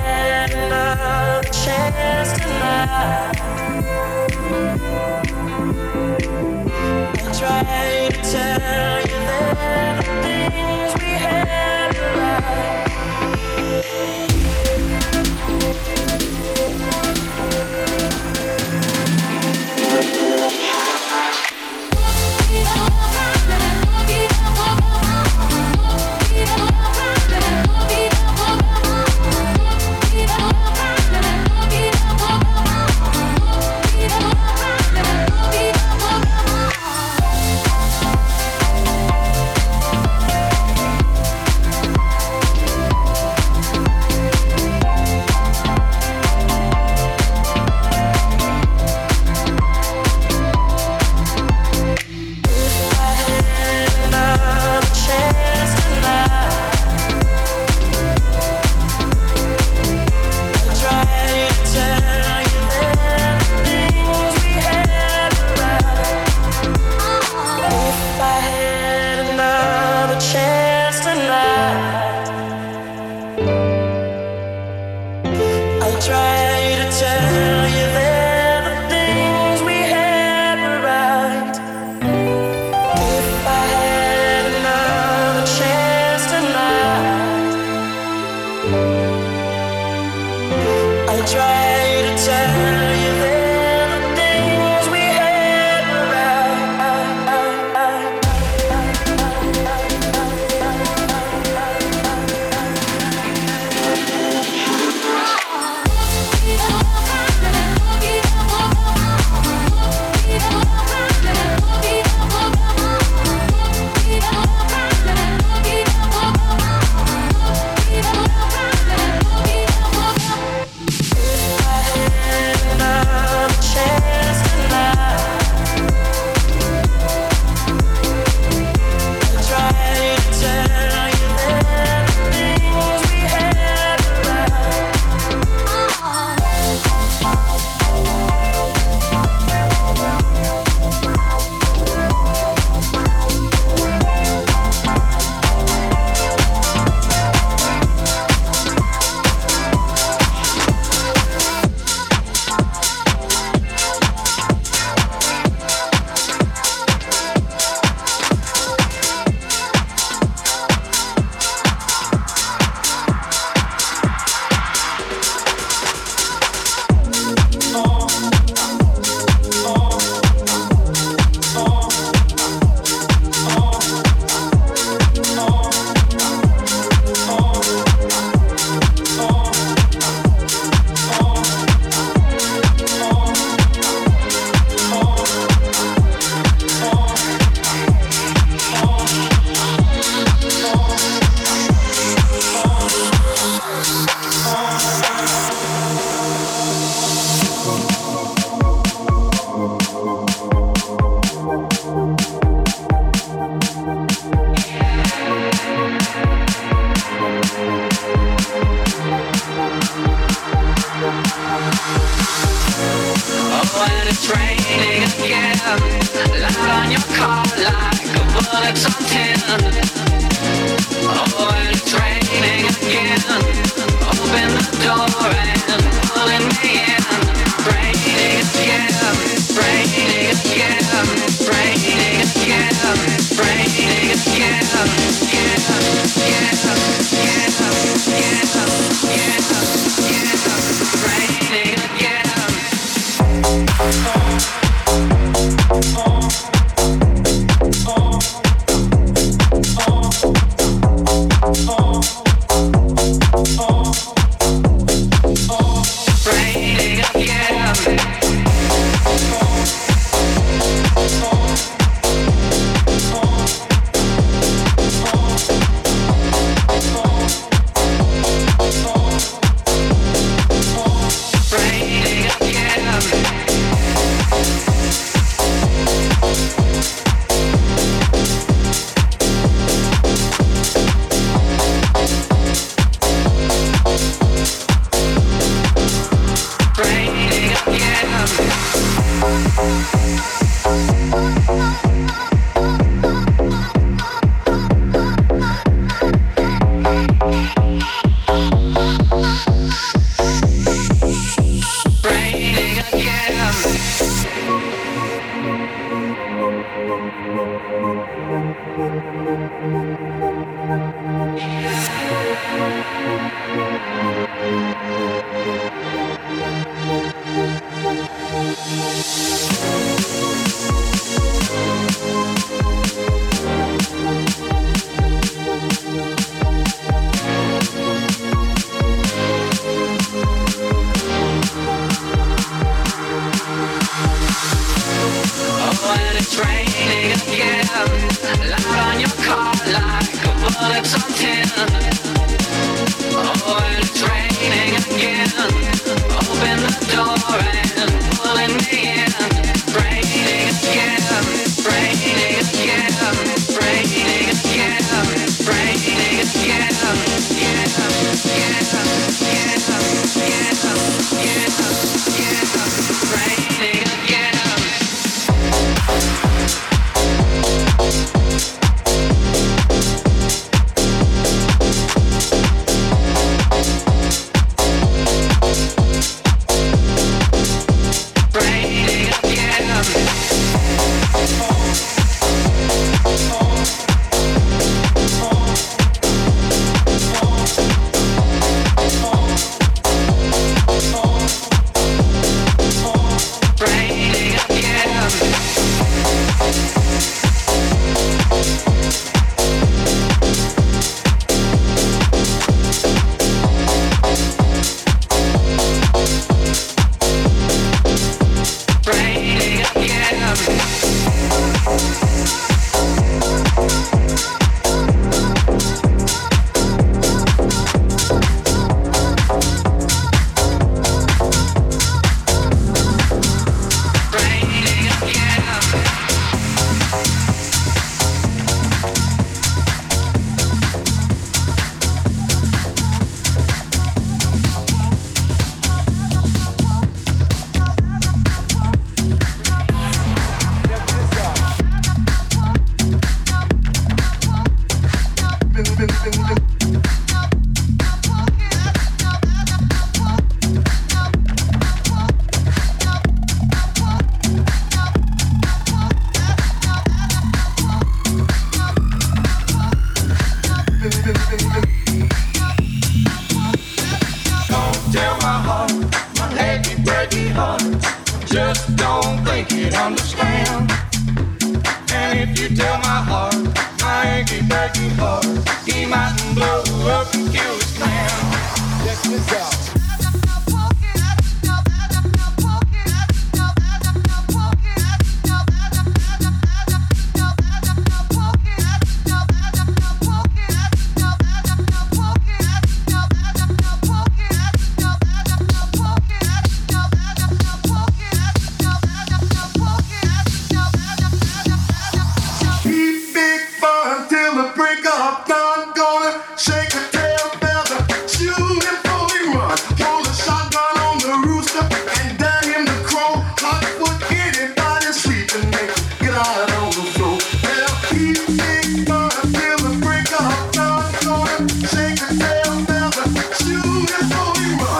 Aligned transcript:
stand 0.00 1.44
chance 1.52 2.32
tonight. 2.32 3.36
I 7.14 7.32
tried 7.38 8.14
to 8.14 8.22
tell 8.32 9.00
you 9.10 9.18
that 9.28 10.04
the 10.04 10.12
things 10.22 11.02
we 11.02 11.10
had. 11.24 11.81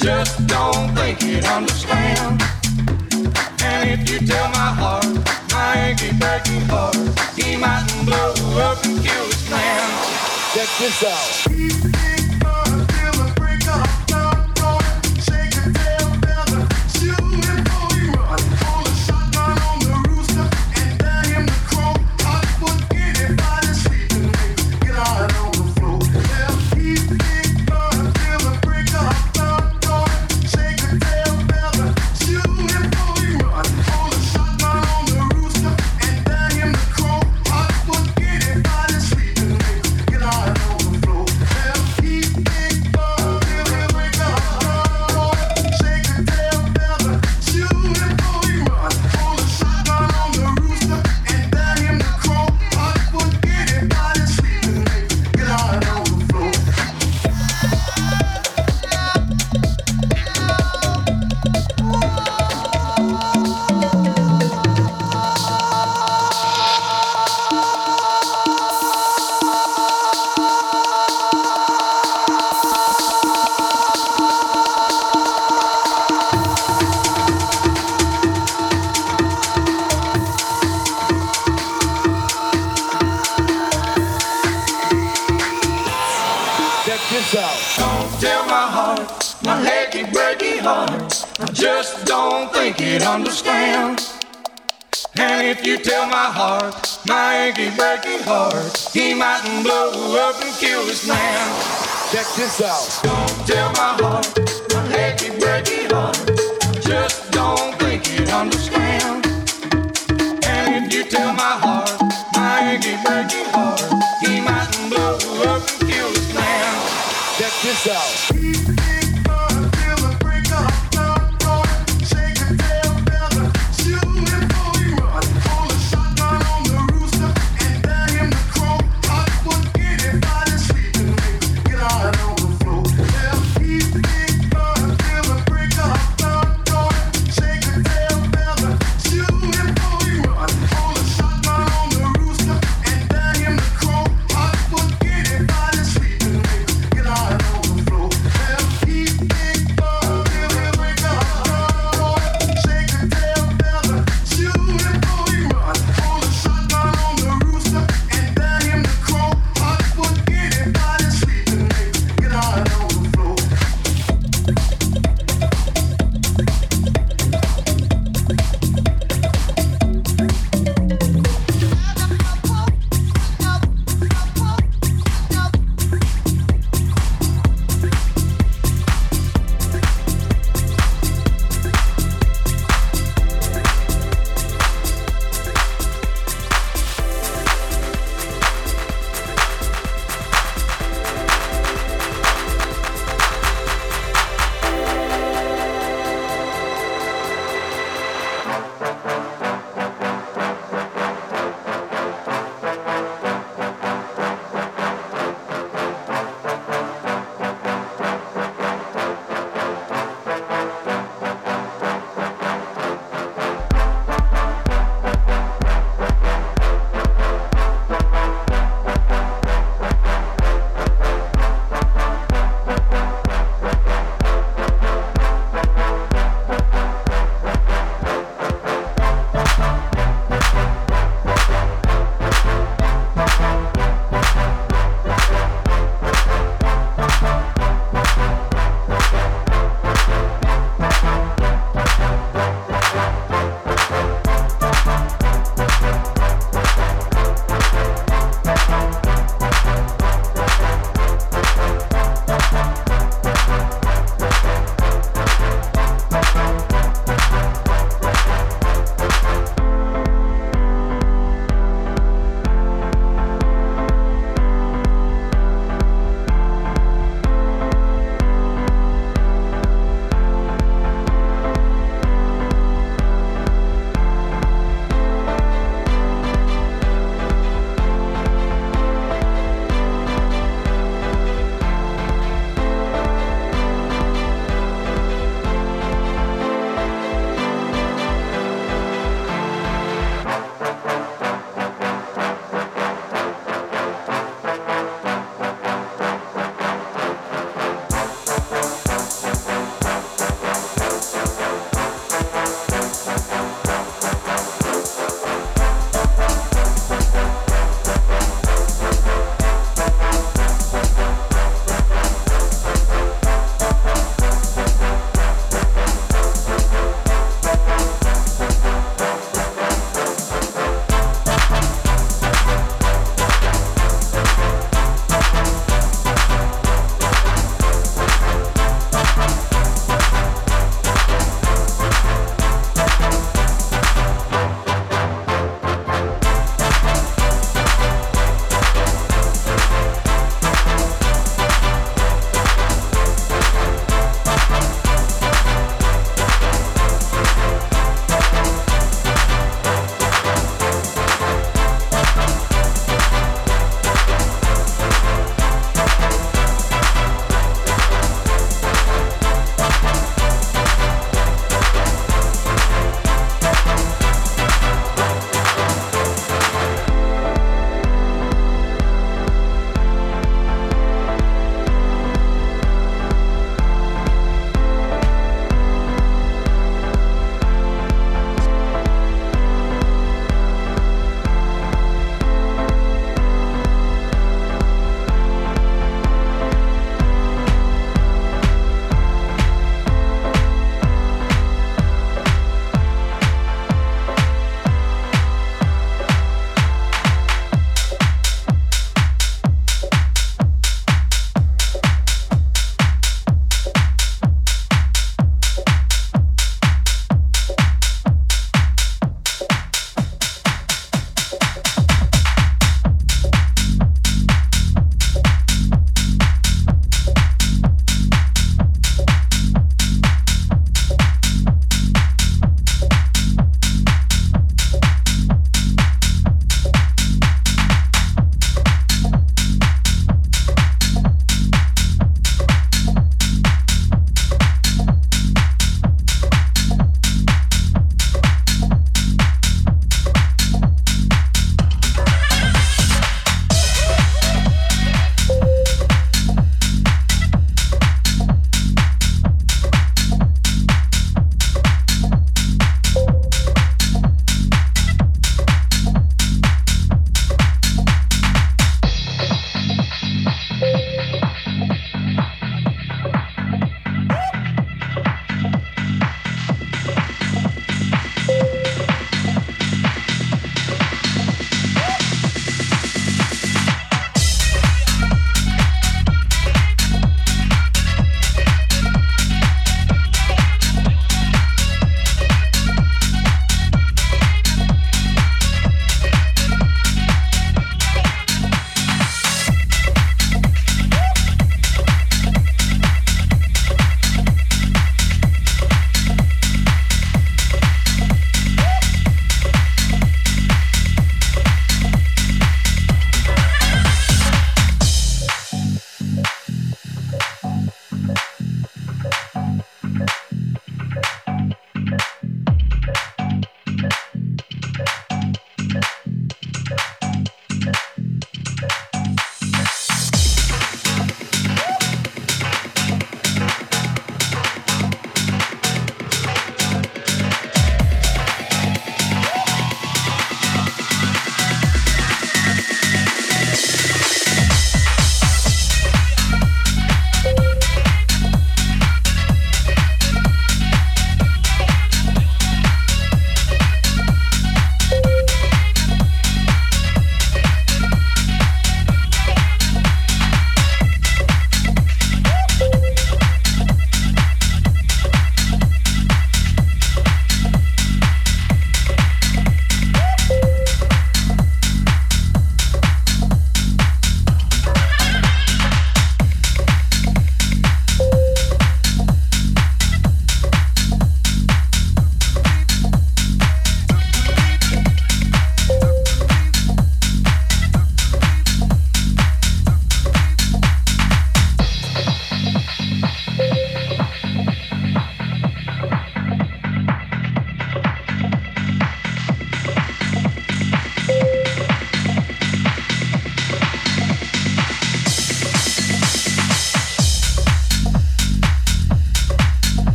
just 0.00 0.46
don't 0.46 0.94
think 0.94 1.22
it 1.22 1.44
understand. 1.46 2.42
And 3.62 3.90
if 3.90 4.10
you 4.10 4.26
tell 4.26 4.48
my 4.50 4.70
heart, 4.80 5.06
my 5.50 5.90
achy 5.90 6.10
breaky 6.10 6.60
heart, 6.68 6.96
he 7.36 7.56
mightn't 7.56 8.06
blow 8.06 8.32
up 8.60 8.84
and 8.84 9.04
kill 9.04 9.24
this 9.26 9.50
man. 9.50 9.88
Check 10.54 10.68
this 10.78 11.04
out. 11.04 11.87
Heart, 90.68 91.12
I 91.40 91.46
just 91.52 92.04
don't 92.04 92.52
think 92.52 92.80
it 92.80 93.02
understand. 93.02 93.96
And 95.16 95.46
if 95.46 95.64
you 95.66 95.78
tell 95.78 96.06
my 96.06 96.28
heart, 96.40 96.84
my 97.06 97.28
achy 97.46 97.68
breaky 97.78 98.18
heart, 98.28 98.76
he 98.92 99.14
mightn't 99.14 99.62
blow 99.64 99.90
up 100.26 100.36
and 100.44 100.54
kill 100.62 100.84
this 100.84 101.06
man. 101.08 101.46
Check 102.12 102.28
this 102.36 102.60
out. 102.60 102.86
Don't 103.02 103.36
tell 103.50 103.70
my 103.82 103.92
heart, 104.02 104.28
my 104.74 104.84
achy 105.06 105.30
breaky 105.40 105.80
heart, 105.92 106.18
I 106.68 106.80
just 106.92 107.30
don't 107.32 107.72
think 107.80 108.02
it 108.18 108.28
understand. 108.30 109.24
And 110.52 110.84
if 110.84 110.92
you 110.92 111.04
tell 111.04 111.32
my 111.32 111.54
heart, 111.64 111.96
my 112.34 112.56
achy 112.72 112.94
breaky 113.04 113.42
heart, 113.54 113.80
he 114.22 114.40
mightn't 114.40 114.90
blow 114.92 115.16
up 115.52 115.62
and 115.70 115.80
kill 115.90 116.08
this 116.16 116.30
man. 116.34 116.72
Check 117.38 117.54
this 117.64 117.88
out. 117.88 118.37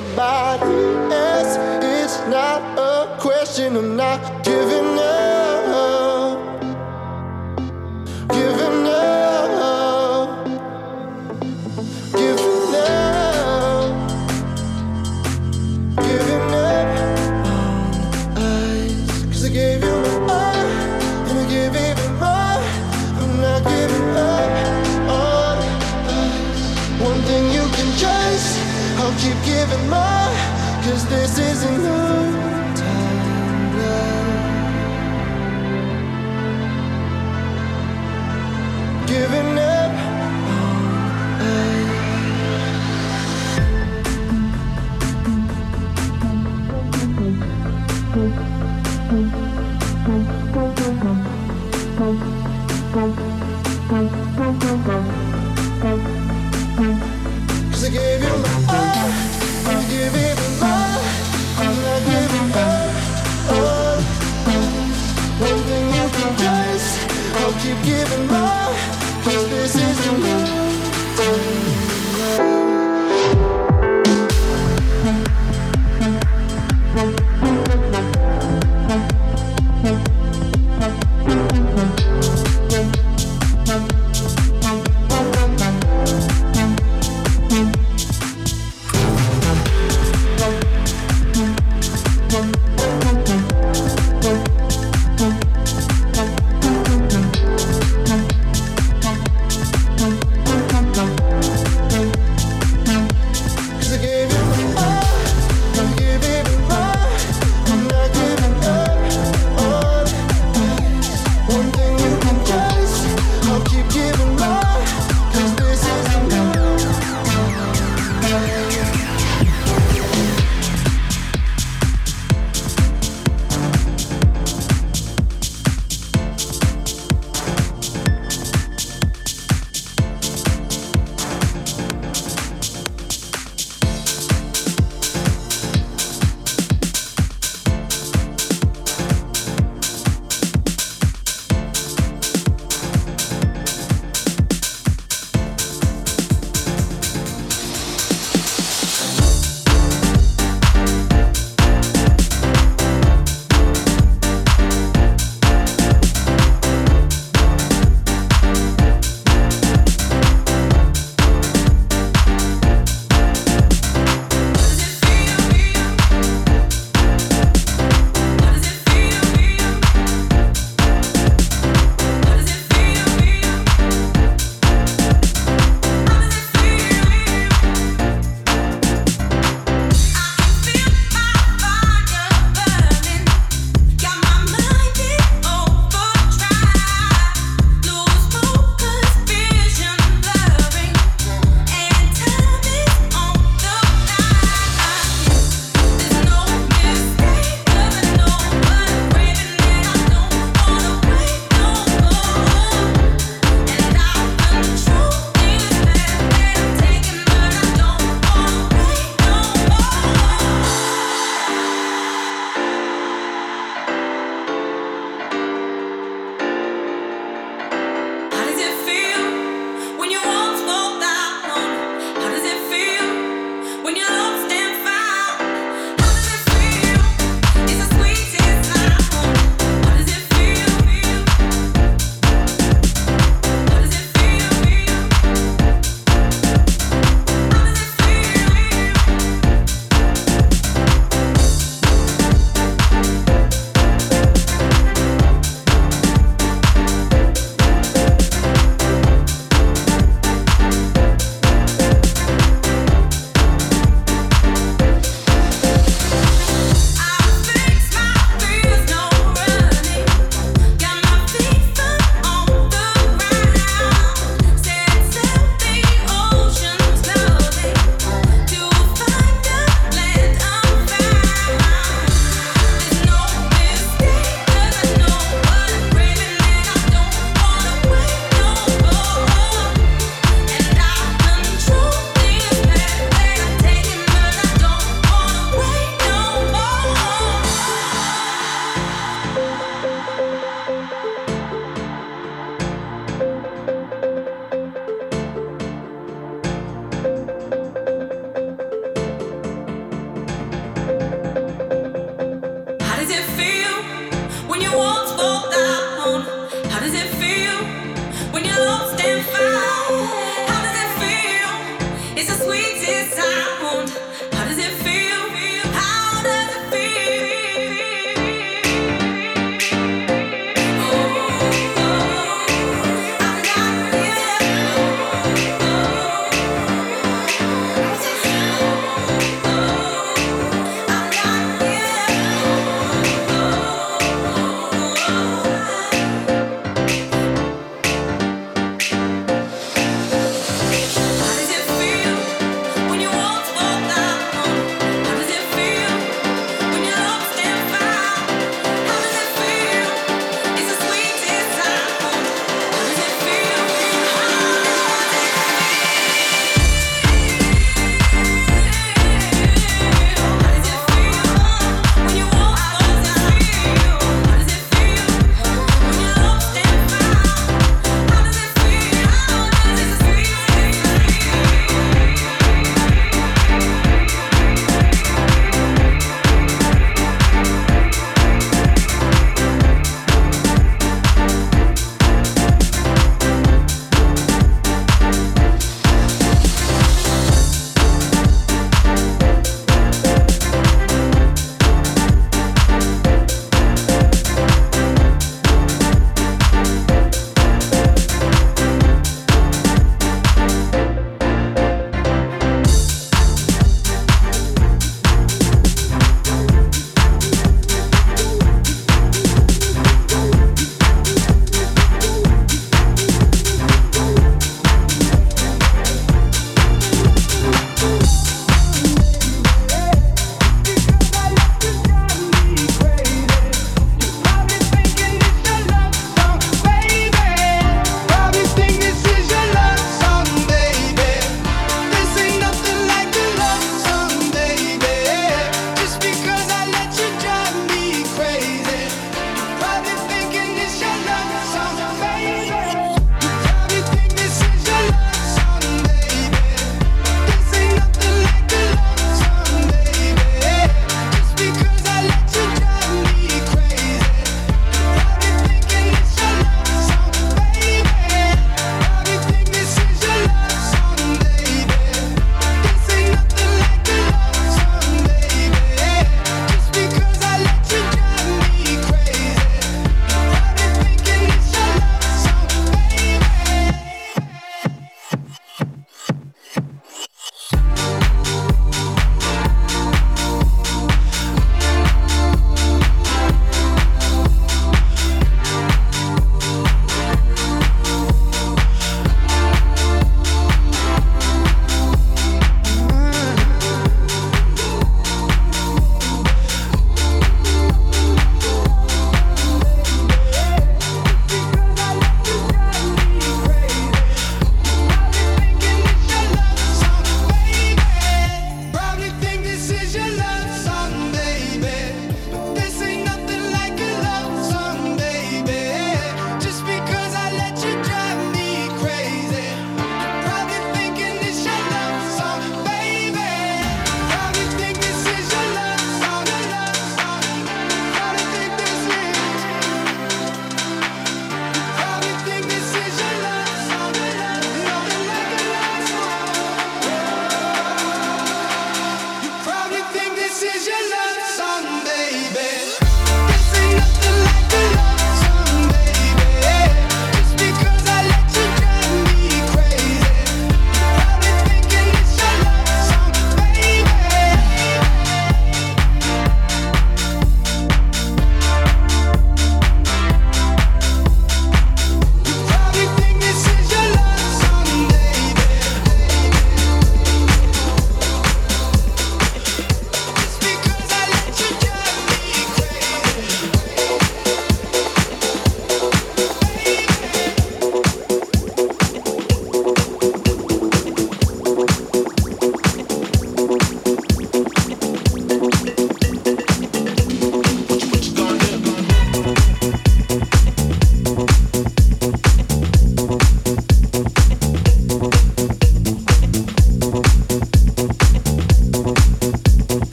Nobody 0.00 1.14
else. 1.14 1.56
It's 1.82 2.18
not 2.28 2.62
a 2.78 3.16
question 3.18 3.76
of 3.76 3.84
not 3.84 4.47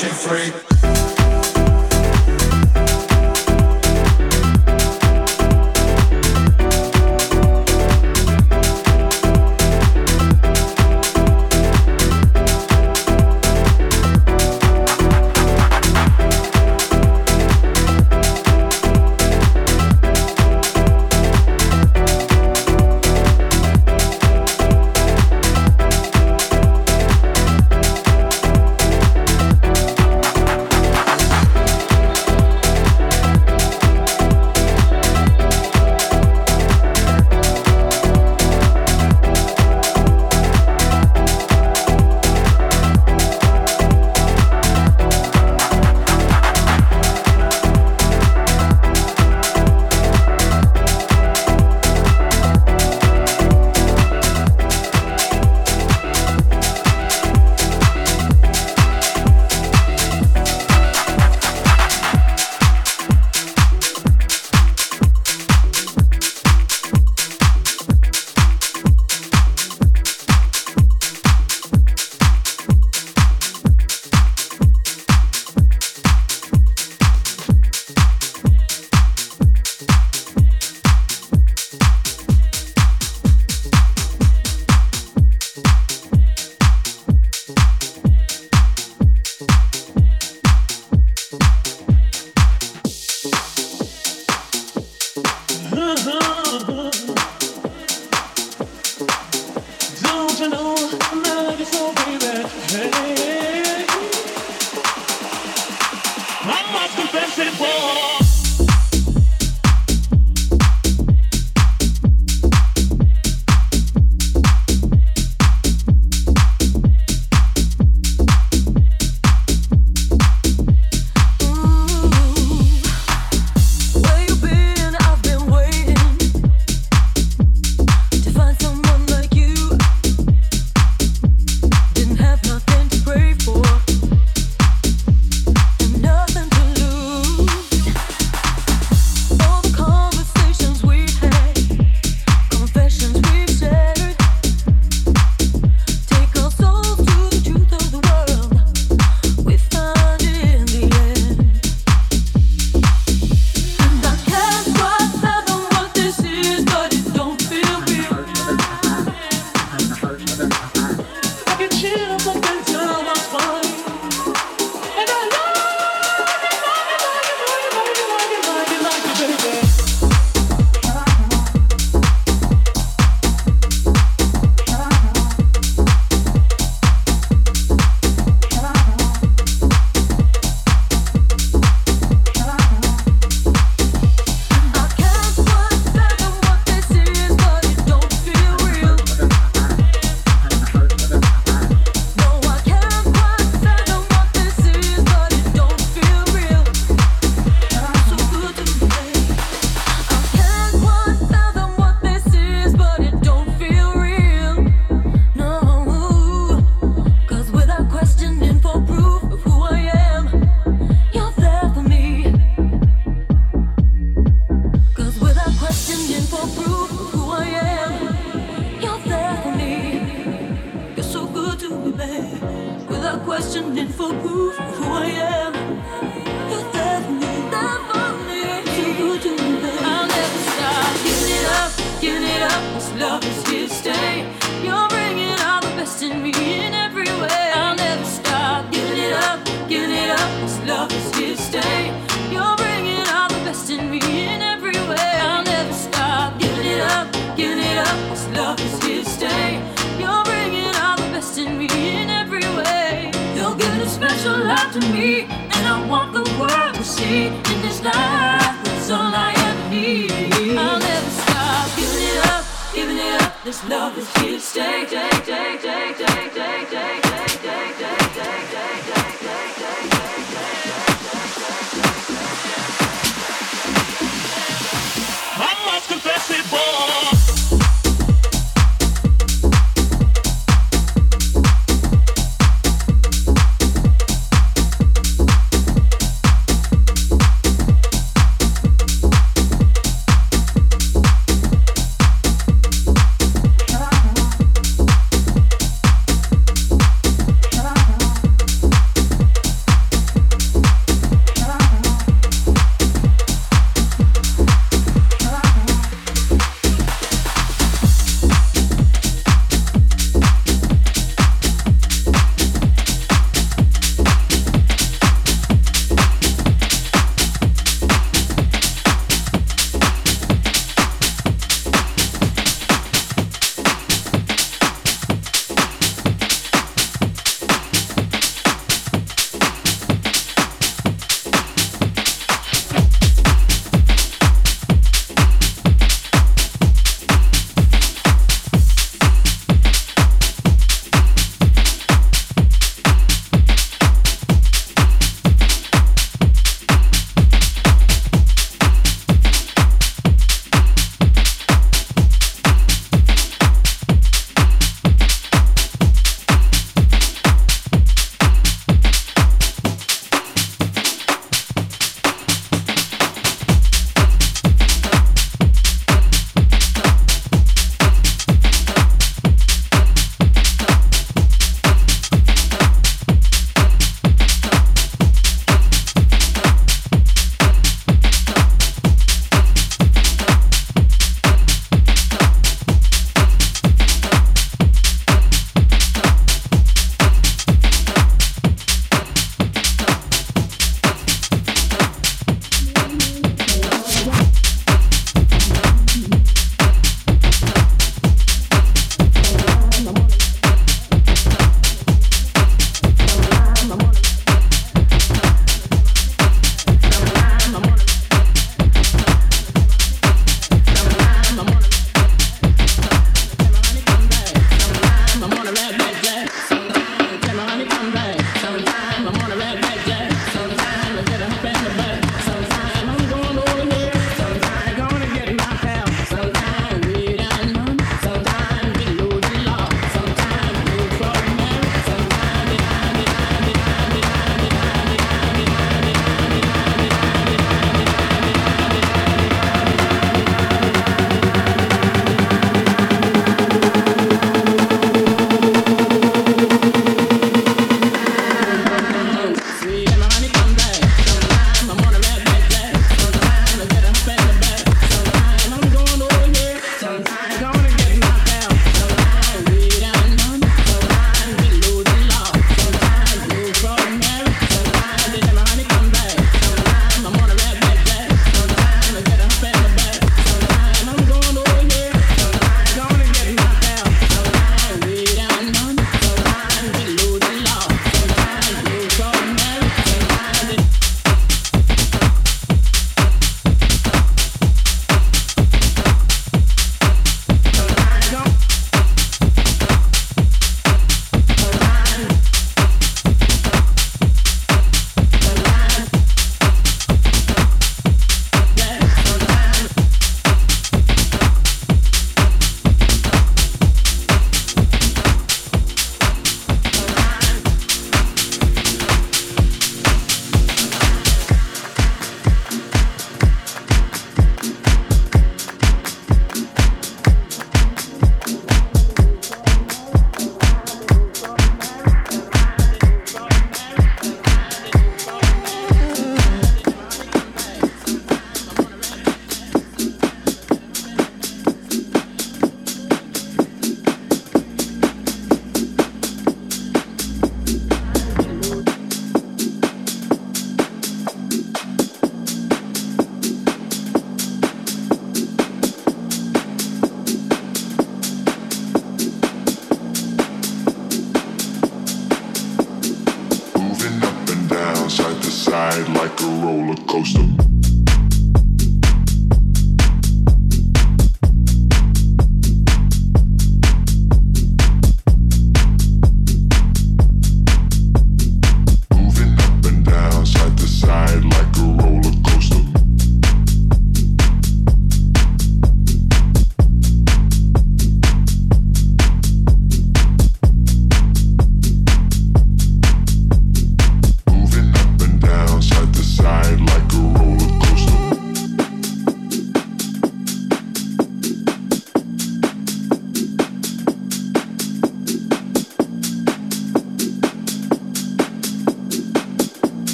catching 0.00 0.14
free. 0.14 0.69